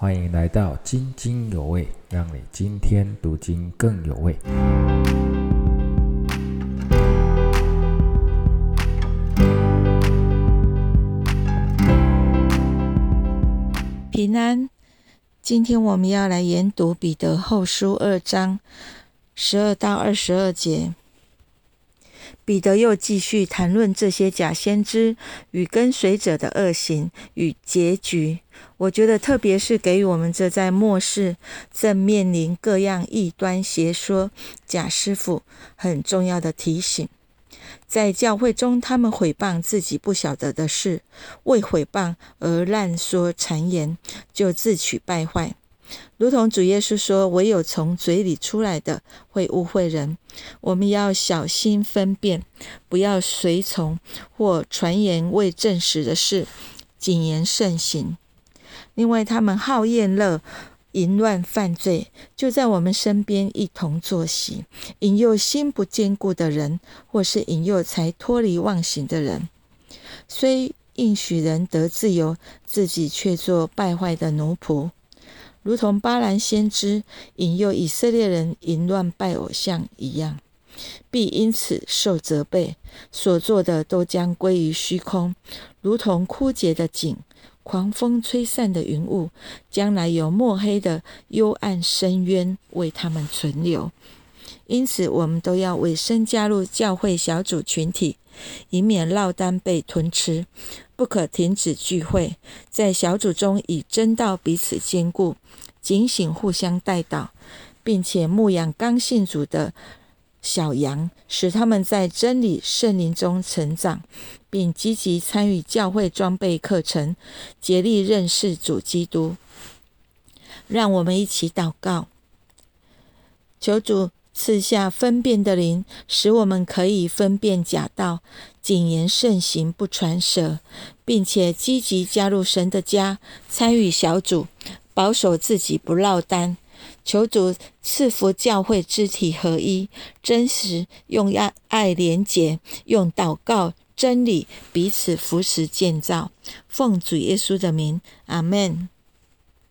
[0.00, 4.32] 欢迎来到津津有味，让你今天读经更有味。
[14.12, 14.70] 平安，
[15.42, 18.60] 今天我们要来研读彼得后书二章
[19.34, 20.94] 十二到二十二节。
[22.48, 25.18] 彼得又继续谈论这些假先知
[25.50, 28.38] 与跟随者的恶行与结局。
[28.78, 31.36] 我觉得，特别是给予我们这在末世
[31.70, 34.30] 正面临各样异端邪说、
[34.66, 35.42] 假师傅
[35.76, 37.06] 很重要的提醒。
[37.86, 41.02] 在教会中，他们毁谤自己不晓得的事，
[41.42, 43.98] 为毁谤而滥说谗言，
[44.32, 45.54] 就自取败坏。
[46.16, 50.18] 如同主耶稣说：“唯有从嘴里出来的会误会人。”
[50.60, 52.44] 我们要小心分辨，
[52.88, 53.98] 不要随从
[54.36, 56.46] 或传言未证实的事，
[56.98, 58.16] 谨言慎行。
[58.94, 60.40] 另外，他们好厌乐、
[60.92, 64.64] 淫乱、犯罪，就在我们身边一同作息，
[65.00, 69.48] 引诱心不坚固的人，或是引诱才脱离妄行的人。
[70.26, 74.90] 虽应许人得自由，自己却做败坏的奴仆。
[75.62, 77.02] 如同巴兰先知
[77.36, 80.38] 引诱以色列人淫乱拜偶像一样，
[81.10, 82.76] 必因此受责备，
[83.12, 85.34] 所做的都将归于虚空，
[85.80, 87.16] 如同枯竭的井、
[87.62, 89.30] 狂风吹散的云雾，
[89.70, 93.90] 将来有墨黑的幽暗深渊为他们存留。
[94.66, 98.16] 因此，我们都要委身加入教会小组群体，
[98.70, 100.46] 以免落单被吞吃。
[100.96, 102.36] 不可停止聚会，
[102.68, 105.36] 在小组中以真道彼此兼顾，
[105.80, 107.30] 警醒互相带导，
[107.84, 109.72] 并且牧养刚信主的
[110.42, 114.02] 小羊，使他们在真理圣灵中成长，
[114.50, 117.14] 并积极参与教会装备课程，
[117.60, 119.36] 竭力认识主基督。
[120.66, 122.08] 让我们一起祷告，
[123.60, 124.10] 求主。
[124.40, 128.20] 赐下分辨的灵，使我们可以分辨假道，
[128.62, 130.60] 谨言慎行，不传舍，
[131.04, 133.18] 并且积极加入神的家，
[133.48, 134.46] 参与小组，
[134.94, 136.56] 保守自己不落单。
[137.04, 139.88] 求主赐福教会肢体合一，
[140.22, 146.30] 真实用爱爱连结，用祷告真理彼此扶持建造。
[146.68, 148.88] 奉主耶稣的名，阿门。